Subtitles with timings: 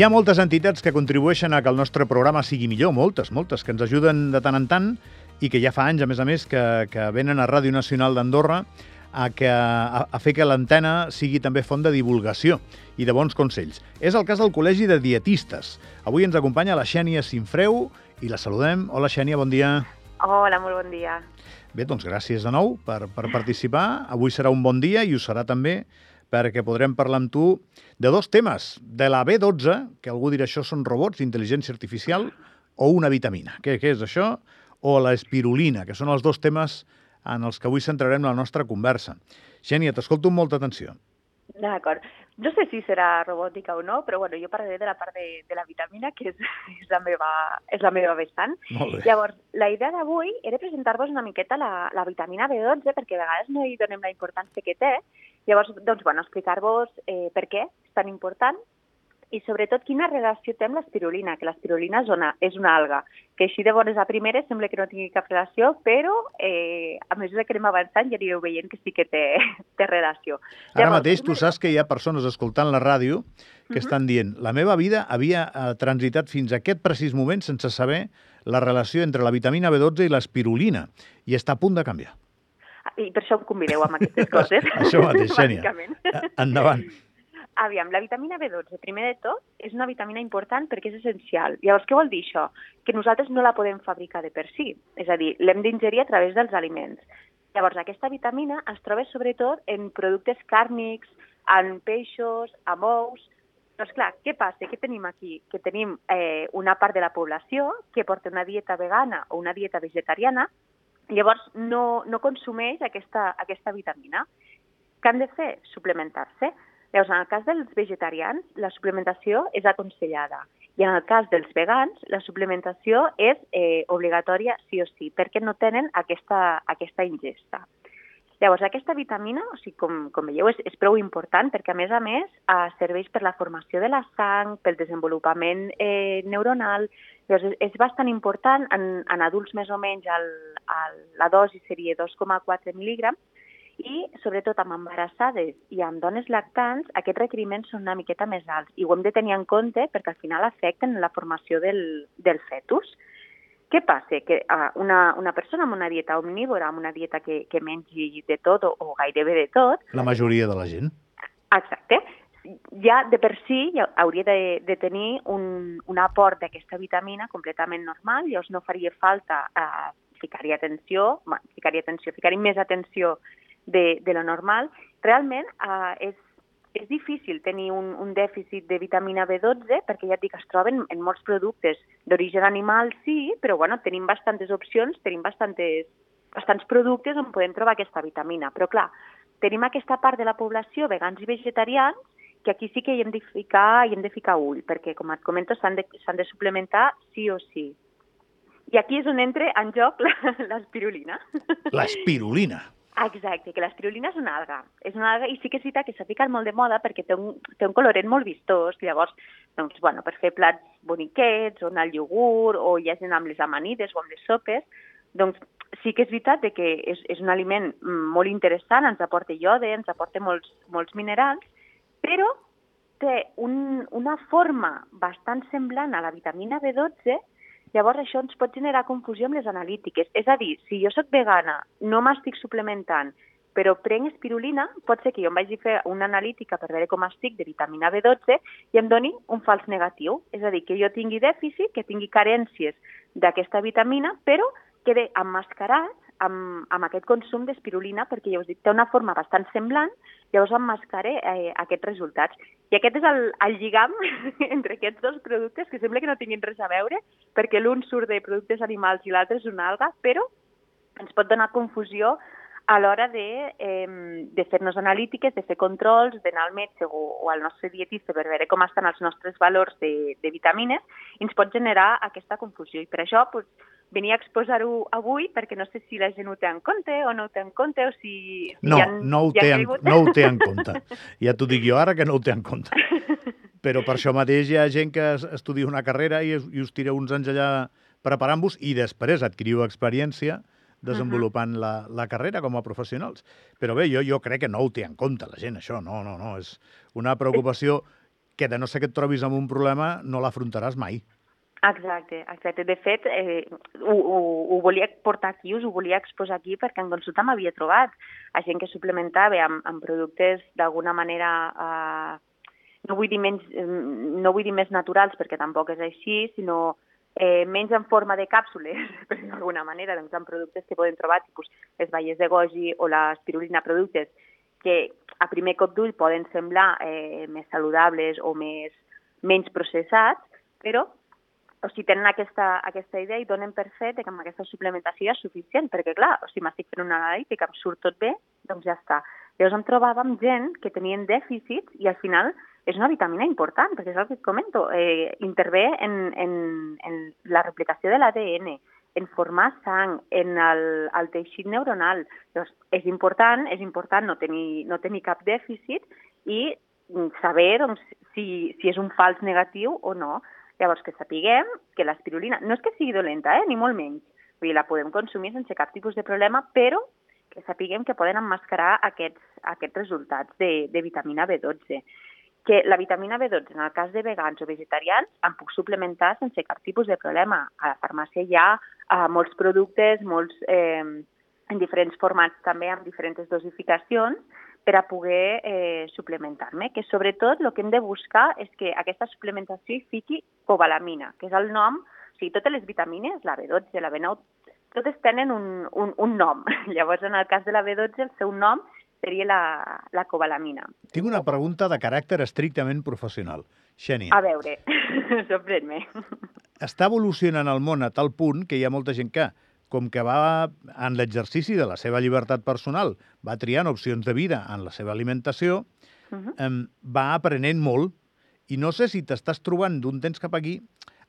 [0.00, 3.60] Hi ha moltes entitats que contribueixen a que el nostre programa sigui millor, moltes, moltes,
[3.60, 4.86] que ens ajuden de tant en tant
[5.44, 8.16] i que ja fa anys, a més a més, que, que venen a Ràdio Nacional
[8.16, 8.62] d'Andorra
[9.12, 12.56] a, que, a, a fer que l'antena sigui també font de divulgació
[12.96, 13.84] i de bons consells.
[14.00, 15.74] És el cas del Col·legi de Dietistes.
[16.08, 17.90] Avui ens acompanya la Xènia Sinfreu
[18.24, 18.88] i la saludem.
[18.88, 19.82] Hola, Xènia, bon dia.
[20.24, 21.20] Hola, molt bon dia.
[21.76, 24.06] Bé, doncs gràcies de nou per, per participar.
[24.08, 25.82] Avui serà un bon dia i ho serà també
[26.30, 27.46] perquè podrem parlar amb tu
[27.98, 28.76] de dos temes.
[28.80, 32.30] De la B12, que algú dirà això són robots, intel·ligència artificial,
[32.80, 33.58] o una vitamina.
[33.64, 34.32] Què, què és això?
[34.80, 36.84] O la espirulina, que són els dos temes
[37.28, 39.18] en els que avui centrarem la nostra conversa.
[39.60, 40.96] Xènia, t'escolto amb molta atenció.
[41.60, 42.04] D'acord.
[42.40, 45.42] No sé si serà robòtica o no, però bueno, jo parlaré de la part de,
[45.44, 46.38] de la vitamina, que és,
[46.72, 47.28] és, la meva,
[47.68, 48.54] és la meva vessant.
[49.04, 53.52] Llavors, la idea d'avui era presentar-vos una miqueta la, la vitamina B12, perquè a vegades
[53.52, 54.94] no hi donem la importància que té,
[55.50, 58.58] Llavors, doncs, bueno, explicar-vos eh, per què és tan important
[59.30, 63.00] i sobretot quina relació té amb l'espirulina, que l'espirulina és, una, és una alga,
[63.38, 67.18] que així de bones a primeres sembla que no tingui cap relació, però eh, a
[67.18, 69.22] mesura que anem avançant ja anireu veient que sí que té,
[69.78, 70.40] té relació.
[70.74, 73.84] Ara Llavors, mateix tu saps que hi ha persones escoltant la ràdio que uh -huh.
[73.84, 78.08] estan dient la meva vida havia eh, transitat fins a aquest precís moment sense saber
[78.44, 80.88] la relació entre la vitamina B12 i l'espirulina
[81.24, 82.16] i està a punt de canviar
[82.96, 84.66] i per això em convideu amb aquestes coses.
[84.80, 85.74] això mateix, Xènia.
[86.40, 86.84] Endavant.
[87.60, 91.58] Aviam, la vitamina B12, primer de tot, és una vitamina important perquè és essencial.
[91.64, 92.46] Llavors, què vol dir això?
[92.86, 94.70] Que nosaltres no la podem fabricar de per si.
[94.96, 97.02] És a dir, l'hem d'ingerir a través dels aliments.
[97.54, 101.10] Llavors, aquesta vitamina es troba sobretot en productes càrnics,
[101.58, 103.26] en peixos, en ous...
[103.80, 104.68] Doncs clar, què passa?
[104.68, 105.38] Què tenim aquí?
[105.50, 109.54] Que tenim eh, una part de la població que porta una dieta vegana o una
[109.56, 110.50] dieta vegetariana
[111.10, 114.24] Llavors, no, no consumeix aquesta, aquesta vitamina.
[115.00, 115.52] Què han de fer?
[115.74, 116.52] Suplementar-se.
[116.92, 120.44] Llavors, en el cas dels vegetarians, la suplementació és aconsellada.
[120.78, 125.42] I en el cas dels vegans, la suplementació és eh, obligatòria sí o sí, perquè
[125.42, 127.64] no tenen aquesta, aquesta ingesta.
[128.40, 131.90] Llavors, aquesta vitamina, o sigui, com, com veieu, és, és prou important perquè, a més
[131.92, 136.88] a més, eh, serveix per la formació de la sang, pel desenvolupament eh, neuronal.
[137.30, 140.24] Llavors, és, bastant important en, en adults més o menys el,
[140.74, 143.20] el, la dosi seria 2,4 mil·lígrams
[143.80, 148.74] i, sobretot, amb embarassades i amb dones lactants, aquests requeriments són una miqueta més alts
[148.76, 151.80] i ho hem de tenir en compte perquè al final afecten la formació del,
[152.18, 152.90] del fetus.
[153.70, 154.18] Què passa?
[154.26, 158.24] Que uh, una, una persona amb una dieta omnívora, amb una dieta que, que mengi
[158.26, 159.86] de tot o, o gairebé de tot...
[159.94, 160.90] La majoria de la gent.
[161.54, 162.02] Exacte.
[162.80, 167.84] Ja de per si ja hauria de, de tenir un, un aport d'aquesta vitamina completament
[167.84, 169.90] normal, llavors no faria falta uh,
[170.22, 171.20] ficar-hi atenció,
[171.54, 173.18] ficar-hi atenció, ficar-hi més atenció
[173.66, 174.70] de, de lo normal.
[175.04, 176.16] Realment uh, és
[176.74, 180.84] és difícil tenir un, un dèficit de vitamina B12 perquè ja et dic, es troben
[180.86, 185.88] en molts productes d'origen animal, sí, però bueno, tenim bastantes opcions, tenim bastantes,
[186.34, 188.52] bastants productes on podem trobar aquesta vitamina.
[188.54, 188.86] Però clar,
[189.42, 191.98] tenim aquesta part de la població, vegans i vegetarians,
[192.44, 195.12] que aquí sí que hi hem de ficar, hi hem de ficar ull, perquè, com
[195.12, 197.70] et comento, s'han de, de suplementar sí o sí.
[198.70, 200.00] I aquí és on entra en joc
[200.50, 201.18] l'espirulina.
[201.74, 202.62] L'espirulina.
[203.00, 204.60] Exacte, que l'espirulina és una alga.
[204.84, 207.04] És una alga i sí que és veritat que s'ha ficat molt de moda perquè
[207.06, 208.76] té un, té un colorent molt vistós.
[208.82, 209.14] Llavors,
[209.58, 213.40] doncs, bueno, per fer plats boniquets, o en el iogurt, o ja gent amb les
[213.40, 214.66] amanides o amb les sopes,
[215.16, 215.40] doncs
[215.82, 219.88] sí que és veritat que és, és un aliment molt interessant, ens aporta iode, ens
[219.88, 221.46] aporta molts, molts minerals,
[222.00, 222.28] però
[223.00, 227.18] té un, una forma bastant semblant a la vitamina B12
[227.74, 230.08] Llavors això ens pot generar confusió amb les analítiques.
[230.18, 233.12] És a dir, si jo sóc vegana, no m'estic suplementant,
[233.54, 237.06] però prenc espirulina, pot ser que jo em vagi fer una analítica per veure com
[237.06, 238.38] estic de vitamina B12
[238.74, 240.20] i em doni un fals negatiu.
[240.34, 242.74] És a dir, que jo tingui dèficit, que tingui carències
[243.14, 244.46] d'aquesta vitamina, però
[244.86, 249.46] quede emmascarat amb, amb aquest consum d'espirulina, perquè ja us dic, té una forma bastant
[249.54, 249.92] semblant,
[250.34, 252.50] llavors emmascaré eh, aquests resultats.
[252.70, 253.94] I aquest és el, el lligam
[254.56, 257.00] entre aquests dos productes, que sembla que no tinguin res a veure,
[257.38, 260.26] perquè l'un surt de productes animals i l'altre és una alga, però
[261.00, 262.18] ens pot donar confusió
[262.70, 267.30] a l'hora de, eh, de fer-nos analítiques, de fer controls, d'anar al metge o, o
[267.32, 270.84] al nostre dietista per veure com estan els nostres valors de, de vitamines,
[271.18, 272.78] ens pot generar aquesta confusió.
[272.78, 273.48] I per això pues,
[273.90, 277.16] venia a exposar-ho avui perquè no sé si la gent ho té en compte o
[277.16, 278.14] no ho té en compte o si...
[278.62, 280.76] No, ja, no, ho té en, no ho té en compte.
[281.26, 282.70] Ja t'ho dic jo ara que no ho té en compte.
[283.66, 286.94] Però per això mateix hi ha gent que estudia una carrera i, i us tireu
[286.94, 287.50] uns anys allà
[288.06, 290.38] preparant-vos i després adquiriu experiència
[290.80, 291.60] desenvolupant uh -huh.
[291.60, 293.24] la, la carrera com a professionals.
[293.60, 295.82] Però bé, jo, jo crec que no ho té en compte la gent, això.
[295.82, 296.38] No, no, no.
[296.38, 296.60] És
[296.94, 297.84] una preocupació
[298.36, 301.02] que de no ser que et trobis amb un problema no l'afrontaràs mai.
[301.62, 302.64] Exacte, exacte.
[302.64, 303.44] De fet, eh,
[303.84, 304.18] ho, ho,
[304.48, 307.92] ho volia portar aquí, us ho volia exposar aquí perquè en consulta m'havia trobat
[308.32, 311.30] a gent que suplementava amb, amb productes d'alguna manera,
[311.66, 312.46] eh,
[312.88, 316.78] no, vull dir menys, no vull dir més naturals perquè tampoc és així, sinó
[317.16, 318.78] eh, menys en forma de càpsules,
[319.08, 322.88] per d'alguna manera, doncs amb productes que poden trobar, tipus les baies de goji o
[322.88, 324.08] la espirulina, productes
[324.60, 324.90] que
[325.20, 328.72] a primer cop d'ull poden semblar eh, més saludables o més,
[329.24, 330.24] menys processats,
[330.60, 330.86] però
[331.60, 335.20] o sigui, tenen aquesta, aquesta idea i donen per fet que amb aquesta suplementació és
[335.20, 338.14] suficient, perquè clar, o sigui, m'estic fent una analítica, em surt tot bé,
[338.48, 339.02] doncs ja està.
[339.36, 342.32] Llavors em trobava amb gent que tenien dèficits i al final
[342.70, 346.34] és una vitamina important, perquè és el que et comento, eh, intervé en, en,
[346.86, 348.54] en la replicació de l'ADN,
[348.98, 350.64] en formar sang, en el,
[350.98, 352.02] el teixit neuronal.
[352.34, 355.84] Llavors, és important, és important no tenir, no tenir cap dèficit
[356.26, 356.42] i
[357.20, 357.82] saber doncs,
[358.14, 358.26] si,
[358.58, 360.20] si és un fals negatiu o no.
[360.60, 364.02] Llavors, que sapiguem que l'espirulina no és que sigui dolenta, eh, ni molt menys.
[364.40, 366.82] Vull dir, la podem consumir sense cap tipus de problema, però
[367.30, 369.22] que sapiguem que poden emmascarar aquests,
[369.54, 371.78] aquests resultats de, de vitamina B12
[372.44, 376.44] que la vitamina B12, en el cas de vegans o vegetarians, en puc suplementar sense
[376.46, 377.44] cap tipus de problema.
[377.60, 380.84] A la farmàcia hi ha uh, molts productes, molts, eh,
[381.50, 384.18] en diferents formats també, amb diferents dosificacions,
[384.64, 389.08] per a poder eh, suplementar-me, que sobretot el que hem de buscar és que aquesta
[389.08, 393.80] suplementació hi fiqui cobalamina, que és el nom, o sigui, totes les vitamines, la B12,
[393.80, 394.18] la B9,
[394.76, 396.44] totes tenen un, un, un nom.
[396.76, 398.60] Llavors, en el cas de la B12, el seu nom
[399.00, 399.40] seria la,
[399.92, 400.66] la cobalamina.
[400.92, 403.44] Tinc una pregunta de caràcter estrictament professional.
[403.80, 404.12] Xènia.
[404.12, 404.58] A veure,
[405.30, 405.80] sorprèn-me.
[406.60, 409.30] Està evolucionant el món a tal punt que hi ha molta gent que
[409.70, 410.50] com que va
[410.82, 414.92] en l'exercici de la seva llibertat personal, va triant opcions de vida en la seva
[414.92, 415.64] alimentació,
[416.10, 416.34] uh -huh.
[416.36, 417.94] eh, va aprenent molt.
[418.48, 420.60] I no sé si t'estàs trobant d'un temps cap aquí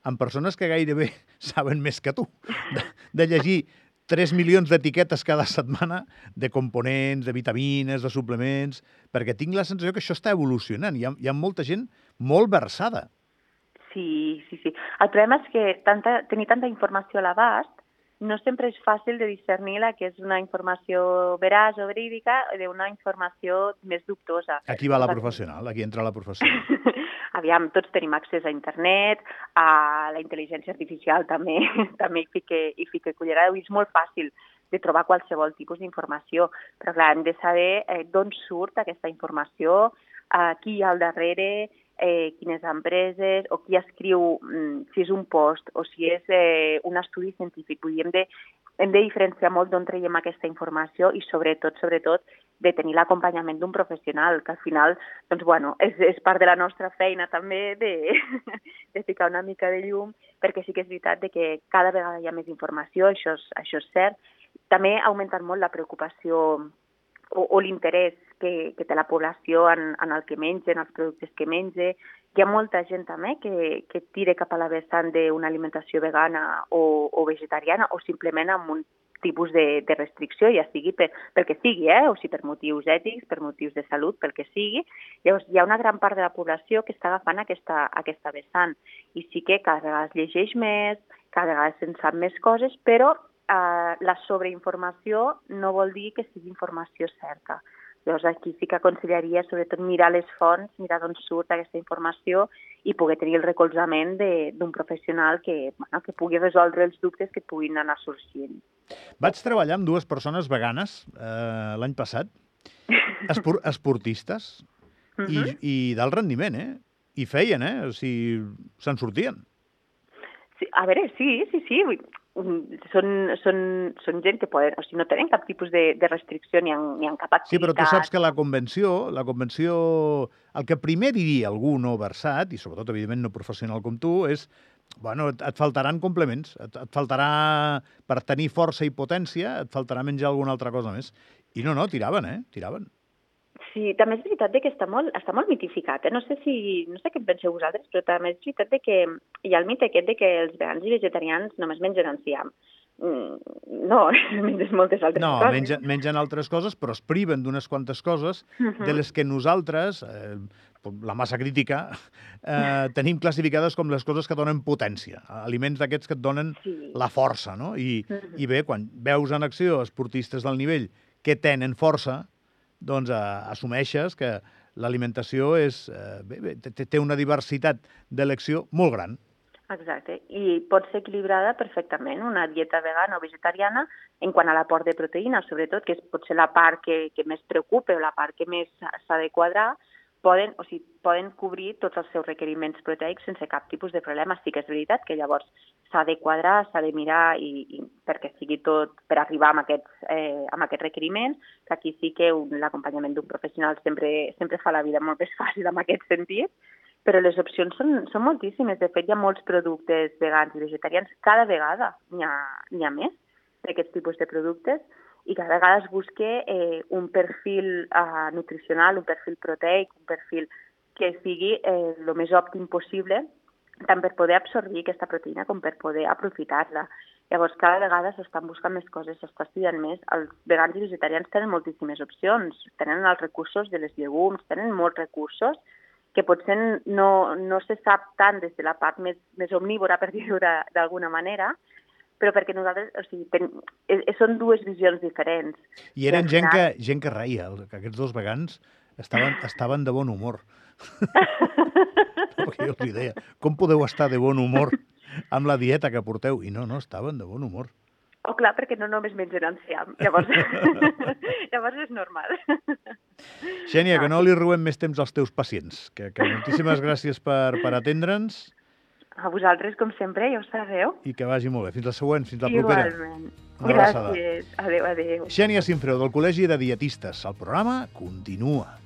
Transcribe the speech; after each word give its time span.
amb 0.02 0.18
persones 0.18 0.56
que 0.56 0.68
gairebé 0.68 1.10
saben 1.50 1.80
més 1.80 2.00
que 2.00 2.12
tu, 2.12 2.28
de, 2.74 2.82
de 3.12 3.26
llegir 3.26 3.66
3 4.10 4.32
milions 4.36 4.70
d'etiquetes 4.70 5.24
cada 5.24 5.46
setmana 5.46 6.02
de 6.34 6.50
components, 6.50 7.26
de 7.26 7.34
vitamines, 7.36 8.02
de 8.02 8.10
suplements, 8.10 8.82
perquè 9.12 9.36
tinc 9.38 9.54
la 9.54 9.66
sensació 9.68 9.92
que 9.92 10.02
això 10.02 10.16
està 10.16 10.34
evolucionant. 10.34 10.96
Hi 10.96 11.06
ha, 11.06 11.14
hi 11.18 11.30
ha 11.30 11.36
molta 11.36 11.66
gent 11.66 11.86
molt 12.18 12.50
versada. 12.52 13.08
Sí, 13.92 14.42
sí, 14.48 14.58
sí. 14.62 14.72
El 15.04 15.10
problema 15.12 15.38
és 15.42 15.48
que 15.52 15.64
tanta, 15.84 16.22
tenir 16.30 16.48
tanta 16.48 16.70
informació 16.70 17.20
a 17.20 17.26
l'abast 17.28 17.81
no 18.22 18.38
sempre 18.42 18.70
és 18.70 18.78
fàcil 18.86 19.18
de 19.18 19.26
discernir 19.26 19.80
la 19.82 19.92
que 19.98 20.06
és 20.12 20.18
una 20.22 20.38
informació 20.40 21.02
veraç 21.42 21.80
o 21.82 21.88
verídica 21.90 22.38
d'una 22.60 22.86
informació 22.90 23.72
més 23.82 24.04
dubtosa. 24.06 24.60
Aquí 24.70 24.90
va 24.90 25.00
la 25.02 25.10
professional, 25.10 25.66
aquí 25.68 25.82
entra 25.82 26.06
la 26.06 26.14
professional. 26.14 26.62
Aviam, 27.40 27.70
tots 27.74 27.90
tenim 27.94 28.14
accés 28.14 28.44
a 28.44 28.52
internet, 28.52 29.22
a 29.58 30.12
la 30.14 30.22
intel·ligència 30.22 30.74
artificial 30.74 31.26
també, 31.26 31.58
també 32.02 32.22
hi 32.22 32.30
fica, 32.38 32.62
hi 32.76 32.88
fica 32.92 33.14
cullerada, 33.18 33.56
és 33.58 33.70
molt 33.74 33.90
fàcil 33.96 34.30
de 34.72 34.80
trobar 34.80 35.04
qualsevol 35.08 35.56
tipus 35.58 35.82
d'informació, 35.82 36.48
però 36.80 36.94
clar, 36.96 37.10
hem 37.16 37.26
de 37.26 37.34
saber 37.42 37.82
eh, 37.82 38.02
d'on 38.12 38.30
surt 38.46 38.78
aquesta 38.80 39.10
informació, 39.10 39.90
eh, 40.30 40.52
qui 40.62 40.78
hi 40.78 40.84
ha 40.84 40.92
al 40.94 41.02
darrere, 41.02 41.48
eh, 41.98 42.32
quines 42.38 42.64
empreses 42.64 43.46
o 43.50 43.58
qui 43.64 43.76
escriu, 43.76 44.38
mm, 44.42 44.92
si 44.94 45.04
és 45.04 45.10
un 45.10 45.24
post 45.24 45.70
o 45.74 45.84
si 45.84 46.08
és 46.10 46.22
eh, 46.28 46.80
un 46.84 46.96
estudi 46.96 47.32
científic. 47.36 47.80
Vull 47.82 47.96
dir, 47.96 48.06
hem 48.06 48.14
de, 48.14 48.26
hem 48.78 48.92
de 48.92 49.04
diferenciar 49.04 49.52
molt 49.52 49.70
d'on 49.70 49.84
traiem 49.86 50.16
aquesta 50.16 50.48
informació 50.48 51.12
i 51.12 51.22
sobretot, 51.28 51.78
sobretot, 51.80 52.24
de 52.62 52.72
tenir 52.72 52.94
l'acompanyament 52.94 53.58
d'un 53.58 53.72
professional, 53.74 54.40
que 54.46 54.52
al 54.54 54.60
final, 54.62 54.94
doncs, 55.30 55.44
bueno, 55.44 55.74
és, 55.82 55.96
és 55.98 56.20
part 56.22 56.38
de 56.40 56.46
la 56.46 56.56
nostra 56.56 56.92
feina 56.98 57.26
també 57.30 57.74
de, 57.80 57.92
de 58.94 59.02
ficar 59.02 59.30
una 59.30 59.42
mica 59.42 59.70
de 59.70 59.82
llum, 59.82 60.12
perquè 60.40 60.62
sí 60.64 60.72
que 60.72 60.84
és 60.84 60.90
veritat 60.90 61.20
de 61.22 61.32
que 61.34 61.48
cada 61.74 61.90
vegada 61.90 62.20
hi 62.22 62.30
ha 62.30 62.36
més 62.36 62.48
informació, 62.48 63.10
això 63.10 63.34
és, 63.38 63.48
això 63.58 63.82
és 63.82 63.90
cert. 63.92 64.32
També 64.70 64.94
ha 64.98 65.08
augmentat 65.10 65.42
molt 65.42 65.60
la 65.60 65.72
preocupació 65.74 66.38
o, 67.32 67.42
o 67.42 67.60
l'interès 67.60 68.14
que, 68.42 68.72
que 68.76 68.86
té 68.88 68.96
la 68.98 69.06
població 69.08 69.68
en, 69.70 69.92
en 70.02 70.14
el 70.16 70.26
que 70.28 70.36
menja, 70.36 70.74
en 70.74 70.82
els 70.82 70.90
productes 70.96 71.30
que 71.38 71.46
menja. 71.46 71.92
Hi 72.32 72.42
ha 72.42 72.48
molta 72.48 72.82
gent 72.88 73.06
també 73.08 73.36
que, 73.42 73.84
que 73.92 74.02
tira 74.16 74.34
cap 74.34 74.52
a 74.52 74.60
la 74.60 74.70
vessant 74.72 75.12
d'una 75.14 75.48
alimentació 75.48 76.02
vegana 76.04 76.42
o, 76.70 76.82
o 77.12 77.24
vegetariana 77.28 77.90
o 77.92 78.00
simplement 78.04 78.52
amb 78.52 78.74
un 78.76 78.84
tipus 79.22 79.52
de, 79.52 79.84
de 79.86 79.94
restricció, 79.94 80.50
ja 80.52 80.66
sigui 80.72 80.92
per, 80.98 81.08
pel 81.32 81.46
que 81.48 81.56
sigui, 81.62 81.88
eh? 81.88 82.08
o 82.10 82.16
sigui 82.18 82.34
per 82.34 82.42
motius 82.44 82.88
ètics, 82.90 83.24
per 83.30 83.38
motius 83.40 83.72
de 83.78 83.86
salut, 83.86 84.18
pel 84.20 84.34
que 84.36 84.44
sigui. 84.50 84.82
Llavors, 85.24 85.46
hi 85.48 85.60
ha 85.60 85.66
una 85.68 85.78
gran 85.80 86.00
part 86.02 86.18
de 86.18 86.26
la 86.26 86.34
població 86.34 86.82
que 86.84 86.92
està 86.96 87.08
agafant 87.08 87.40
aquesta, 87.40 87.86
aquesta 88.02 88.34
vessant 88.34 88.74
i 89.14 89.24
sí 89.30 89.44
que 89.46 89.62
cada 89.64 89.84
vegada 89.86 90.10
es 90.10 90.16
llegeix 90.18 90.56
més, 90.58 90.98
cada 91.30 91.54
vegada 91.54 91.76
se'n 91.78 91.94
sap 92.02 92.18
més 92.18 92.34
coses, 92.44 92.74
però 92.84 93.14
eh, 93.14 93.94
la 94.04 94.16
sobreinformació 94.26 95.28
no 95.62 95.72
vol 95.78 95.94
dir 95.94 96.10
que 96.18 96.26
sigui 96.32 96.50
informació 96.52 97.08
certa. 97.20 97.62
Llavors 98.04 98.24
aquí 98.26 98.50
sí 98.58 98.66
que 98.66 98.76
aconsellaria 98.76 99.44
sobretot 99.46 99.80
mirar 99.80 100.10
les 100.10 100.26
fonts, 100.38 100.72
mirar 100.82 100.98
d'on 101.02 101.14
surt 101.22 101.52
aquesta 101.54 101.78
informació 101.78 102.48
i 102.82 102.96
poder 102.98 103.16
tenir 103.20 103.36
el 103.38 103.44
recolzament 103.46 104.16
d'un 104.18 104.72
professional 104.74 105.38
que, 105.44 105.70
bueno, 105.78 106.00
que 106.02 106.14
pugui 106.18 106.40
resoldre 106.42 106.88
els 106.88 106.98
dubtes 107.04 107.30
que 107.30 107.44
puguin 107.46 107.78
anar 107.78 107.98
sorgint. 108.02 108.58
Vaig 109.22 109.38
treballar 109.38 109.78
amb 109.78 109.86
dues 109.86 110.08
persones 110.08 110.50
veganes 110.50 111.04
eh, 111.14 111.74
l'any 111.78 111.94
passat, 111.94 112.32
espor 113.30 113.60
esportistes, 113.72 114.64
uh 115.18 115.22
-huh. 115.22 115.28
i, 115.30 115.38
mhm. 115.38 115.58
i 115.60 115.94
d'alt 115.94 116.14
rendiment, 116.14 116.58
eh? 116.58 116.72
I 117.14 117.26
feien, 117.26 117.62
eh? 117.62 117.86
O 117.86 117.92
sigui, 117.92 118.42
se'n 118.78 118.98
sortien. 118.98 119.44
Sí, 120.58 120.66
a 120.72 120.86
veure, 120.86 121.12
sí, 121.18 121.44
sí, 121.52 121.64
sí 121.68 121.82
són, 122.34 123.08
són, 123.42 123.58
són 124.04 124.20
gent 124.24 124.38
que 124.40 124.48
poden, 124.50 124.76
o 124.80 124.84
sigui, 124.84 124.98
no 125.00 125.06
tenen 125.10 125.28
cap 125.32 125.44
tipus 125.48 125.70
de, 125.72 125.82
de 126.00 126.08
restricció 126.08 126.62
ni 126.64 126.72
en, 126.72 126.86
ni 127.00 127.08
en 127.10 127.18
cap 127.20 127.34
activitat. 127.34 127.52
Sí, 127.52 127.60
però 127.60 127.74
tu 127.76 127.86
saps 127.90 128.12
que 128.12 128.22
la 128.22 128.32
convenció, 128.36 129.10
la 129.12 129.24
convenció, 129.28 129.74
el 130.56 130.68
que 130.68 130.78
primer 130.80 131.12
diria 131.16 131.50
algú 131.52 131.76
no 131.82 131.98
versat, 132.00 132.54
i 132.56 132.60
sobretot, 132.60 132.94
evidentment, 132.94 133.26
no 133.26 133.34
professional 133.34 133.84
com 133.84 134.00
tu, 134.00 134.14
és 134.32 134.48
bueno, 135.00 135.28
et, 135.32 135.44
et 135.44 135.60
faltaran 135.60 136.00
complements, 136.00 136.56
et, 136.60 136.80
et 136.80 136.96
faltarà, 136.96 137.28
per 138.08 138.20
tenir 138.28 138.48
força 138.52 138.88
i 138.88 138.92
potència, 138.96 139.58
et 139.64 139.72
faltarà 139.72 140.04
menjar 140.06 140.32
alguna 140.32 140.56
altra 140.56 140.72
cosa 140.74 140.92
més. 140.94 141.12
I 141.56 141.64
no, 141.66 141.76
no, 141.76 141.86
tiraven, 141.88 142.28
eh? 142.28 142.40
Tiraven. 142.52 142.88
Sí, 143.72 143.94
també 143.96 144.18
és 144.18 144.24
veritat 144.26 144.52
que 144.52 144.68
està 144.68 144.86
molt, 144.90 145.08
està 145.16 145.32
molt 145.32 145.48
mitificat. 145.48 146.04
Eh? 146.04 146.12
No 146.12 146.20
sé 146.26 146.36
si, 146.44 146.54
no 146.92 147.00
sé 147.00 147.12
què 147.12 147.20
en 147.22 147.28
penseu 147.28 147.54
vosaltres, 147.54 147.86
però 147.92 148.04
també 148.04 148.34
és 148.34 148.40
veritat 148.44 148.74
que 148.84 148.98
hi 149.48 149.54
ha 149.54 149.62
el 149.62 149.68
mite 149.68 149.88
aquest 149.88 150.10
de 150.10 150.16
que 150.18 150.30
els 150.44 150.58
vegans 150.58 150.84
i 150.84 150.92
vegetarians 150.92 151.56
només 151.62 151.80
mengen 151.80 152.10
enciam. 152.10 152.52
Mm, 153.02 153.38
no, 153.88 154.02
mengen 154.46 154.76
moltes 154.76 155.02
altres 155.02 155.22
no, 155.24 155.38
coses. 155.38 155.46
No, 155.46 155.54
mengen, 155.56 155.86
mengen 155.88 156.20
altres 156.20 156.50
coses, 156.52 156.76
però 156.76 156.92
es 156.92 157.00
priven 157.00 157.42
d'unes 157.42 157.68
quantes 157.68 158.02
coses 158.04 158.44
uh 158.58 158.66
-huh. 158.66 158.84
de 158.84 158.92
les 158.92 159.12
que 159.12 159.24
nosaltres, 159.24 160.02
eh, 160.02 160.36
la 161.02 161.14
massa 161.14 161.38
crítica, 161.38 161.88
eh, 162.46 162.88
tenim 162.94 163.18
classificades 163.18 163.74
com 163.74 163.88
les 163.88 164.04
coses 164.04 164.28
que 164.28 164.34
donen 164.34 164.62
potència, 164.62 165.22
aliments 165.28 165.78
d'aquests 165.78 166.06
que 166.06 166.14
et 166.14 166.20
donen 166.20 166.54
sí. 166.62 166.92
la 166.94 167.08
força, 167.08 167.56
no? 167.56 167.76
I, 167.76 168.04
uh 168.08 168.16
-huh. 168.16 168.34
I 168.36 168.46
bé, 168.46 168.64
quan 168.64 168.90
veus 168.92 169.32
en 169.32 169.42
acció 169.42 169.82
esportistes 169.82 170.42
del 170.42 170.58
nivell 170.58 170.90
que 171.22 171.36
tenen 171.36 171.74
força, 171.74 172.28
doncs 172.82 173.10
assumeixes 173.14 174.16
que 174.18 174.36
l'alimentació 174.76 175.54
és, 175.56 175.88
eh, 175.88 176.22
bé, 176.24 176.40
bé, 176.40 176.54
té 176.62 176.98
una 176.98 177.16
diversitat 177.16 177.82
d'elecció 178.10 178.66
molt 178.72 178.94
gran. 178.96 179.18
Exacte, 179.72 180.18
i 180.28 180.60
pot 180.68 180.84
ser 180.90 181.00
equilibrada 181.00 181.54
perfectament 181.56 182.20
una 182.28 182.46
dieta 182.50 182.82
vegana 182.84 183.16
o 183.16 183.22
vegetariana 183.22 183.86
en 184.20 184.32
quant 184.32 184.50
a 184.50 184.56
l'aport 184.56 184.84
de 184.84 184.94
proteïna, 184.98 185.40
sobretot, 185.46 185.84
que 185.86 185.96
és 185.96 186.02
potser 186.12 186.36
la 186.36 186.50
part 186.52 186.82
que, 186.84 187.08
que 187.16 187.24
més 187.24 187.40
preocupa 187.48 187.94
o 187.96 188.02
la 188.02 188.12
part 188.12 188.36
que 188.36 188.48
més 188.48 188.68
s'ha 188.80 189.20
de 189.22 189.30
quadrar, 189.30 189.70
poden, 190.22 190.54
o 190.58 190.64
sigui, 190.64 190.84
poden 191.02 191.30
cobrir 191.38 191.74
tots 191.82 191.98
els 191.98 192.08
seus 192.14 192.26
requeriments 192.28 192.80
proteics 192.86 193.24
sense 193.26 193.46
cap 193.50 193.66
tipus 193.70 193.92
de 193.92 194.00
problema. 194.04 194.38
Sí 194.42 194.52
que 194.54 194.62
és 194.62 194.68
veritat 194.70 195.04
que 195.06 195.16
llavors 195.18 195.46
s'ha 195.90 196.04
de 196.08 196.16
quadrar, 196.22 196.68
s'ha 196.70 196.82
de 196.84 196.92
mirar 196.96 197.36
i, 197.42 197.66
i 197.76 197.82
perquè 198.06 198.30
sigui 198.38 198.60
tot 198.64 198.94
per 199.10 199.18
arribar 199.20 199.50
amb 199.52 199.64
aquests, 199.64 200.06
eh, 200.14 200.46
amb 200.54 200.66
aquest 200.66 200.86
requeriment, 200.86 201.34
que 201.66 201.74
aquí 201.74 201.94
sí 202.00 202.12
que 202.16 202.30
l'acompanyament 202.62 203.18
d'un 203.18 203.28
professional 203.28 203.76
sempre, 203.82 204.32
sempre 204.38 204.62
fa 204.62 204.72
la 204.72 204.84
vida 204.86 205.02
molt 205.02 205.20
més 205.20 205.34
fàcil 205.40 205.68
en 205.68 205.82
aquest 205.82 206.06
sentit, 206.08 206.54
però 207.02 207.18
les 207.20 207.38
opcions 207.42 207.74
són, 207.76 208.06
són 208.14 208.26
moltíssimes. 208.28 208.78
De 208.78 208.88
fet, 208.94 209.08
hi 209.08 209.12
ha 209.14 209.18
molts 209.18 209.42
productes 209.48 210.14
vegans 210.22 210.54
i 210.54 210.62
vegetarians. 210.62 211.10
Cada 211.26 211.48
vegada 211.50 211.96
n'hi 212.14 212.22
ha, 212.22 212.34
ha 212.86 212.94
més 212.94 213.14
d'aquests 213.66 213.98
tipus 213.98 214.18
de 214.22 214.30
productes 214.30 215.01
i 215.24 215.36
cada 215.38 215.54
vegada 215.54 215.84
es 215.84 215.90
busca 215.90 216.30
eh, 216.46 216.82
un 216.90 217.08
perfil 217.08 217.84
eh, 217.84 218.28
nutricional, 218.34 218.98
un 218.98 219.04
perfil 219.04 219.36
proteic, 219.36 219.92
un 219.98 220.06
perfil 220.06 220.48
que 220.98 221.12
sigui 221.22 221.54
el 221.62 222.08
eh, 222.08 222.16
més 222.18 222.34
òptim 222.34 222.66
possible 222.70 223.22
tant 223.88 224.02
per 224.02 224.12
poder 224.18 224.36
absorbir 224.36 224.82
aquesta 224.82 225.08
proteïna 225.10 225.46
com 225.48 225.60
per 225.60 225.74
poder 225.80 226.04
aprofitar-la. 226.10 226.84
Llavors, 227.32 227.54
cada 227.58 227.80
vegada 227.80 228.12
s'estan 228.16 228.46
buscant 228.46 228.74
més 228.76 228.88
coses, 228.92 229.16
s'està 229.18 229.46
estudiant 229.46 229.78
més. 229.80 230.00
Els 230.14 230.28
vegans 230.50 230.76
i 230.76 230.84
vegetarians 230.84 231.30
tenen 231.32 231.50
moltíssimes 231.50 232.02
opcions, 232.04 232.58
tenen 232.78 233.06
els 233.08 233.22
recursos 233.24 233.70
de 233.72 233.80
les 233.80 233.94
llegums, 233.96 234.42
tenen 234.52 234.74
molts 234.76 235.00
recursos 235.00 235.56
que 236.12 236.26
potser 236.28 236.58
no, 236.84 237.34
no 237.40 237.60
se 237.64 237.78
sap 237.80 238.10
tant 238.20 238.42
des 238.42 238.52
de 238.58 238.66
la 238.66 238.74
part 238.76 238.98
més, 239.00 239.16
més 239.40 239.52
omnívora, 239.56 239.96
per 239.96 240.10
dir-ho 240.12 240.38
d'alguna 240.42 241.08
manera, 241.08 241.54
però 242.22 242.30
perquè 242.36 242.54
nosaltres, 242.54 242.92
o 242.94 243.02
sigui, 243.08 243.24
ten, 243.34 243.48
és, 243.90 244.04
són 244.20 244.36
dues 244.38 244.62
visions 244.62 245.02
diferents. 245.02 245.58
I 245.98 246.06
eren 246.12 246.28
I 246.30 246.36
gent, 246.36 246.46
que, 246.52 246.68
gent 246.78 247.02
que 247.02 247.10
reia, 247.10 247.48
que 247.66 247.80
aquests 247.80 247.98
dos 247.98 248.14
vegans 248.14 248.60
estaven, 249.02 249.34
estaven 249.50 249.82
de 249.88 249.94
bon 249.96 250.12
humor. 250.12 250.38
perquè 252.38 252.68
jo 252.68 252.76
els 252.76 252.94
deia, 252.94 253.18
com 253.42 253.58
podeu 253.58 253.82
estar 253.86 254.06
de 254.12 254.22
bon 254.22 254.38
humor 254.38 254.70
amb 255.34 255.50
la 255.50 255.58
dieta 255.58 255.90
que 255.90 256.04
porteu? 256.06 256.44
I 256.46 256.54
no, 256.54 256.68
no, 256.70 256.78
estaven 256.78 257.18
de 257.18 257.26
bon 257.26 257.42
humor. 257.42 257.72
Oh, 258.30 258.36
clar, 258.38 258.52
perquè 258.54 258.78
no 258.78 258.86
només 258.86 259.16
mengen 259.18 259.42
enciam. 259.48 259.96
Llavors, 259.98 260.30
llavors 261.52 261.78
és 261.82 261.90
normal. 261.90 262.36
Xènia, 263.72 263.98
que 263.98 264.06
no 264.06 264.22
li 264.22 264.38
robem 264.38 264.62
més 264.62 264.78
temps 264.78 265.02
als 265.02 265.10
teus 265.10 265.34
pacients. 265.34 265.88
Que, 265.98 266.12
que 266.14 266.28
moltíssimes 266.30 266.86
gràcies 266.86 267.18
per, 267.18 267.58
per 267.64 267.74
atendre'ns 267.74 268.44
a 269.16 269.28
vosaltres, 269.28 269.76
com 269.80 269.92
sempre, 269.98 270.30
ja 270.32 270.40
ho 270.40 270.44
sabeu. 270.50 270.94
I 271.04 271.14
que 271.16 271.28
vagi 271.28 271.52
molt 271.52 271.68
bé. 271.68 271.72
Fins 271.76 271.88
la 271.88 271.96
següent, 271.96 272.26
fins 272.28 272.42
la 272.42 272.50
propera. 272.52 272.86
Igualment. 272.88 273.32
Gràcies. 273.62 274.48
Adéu, 274.58 274.86
adéu. 274.88 275.26
Xènia 275.30 275.62
Sinfreu, 275.62 275.98
del 276.00 276.10
Col·legi 276.14 276.48
de 276.50 276.58
Dietistes. 276.58 277.24
El 277.28 277.36
programa 277.38 277.86
continua. 277.94 278.78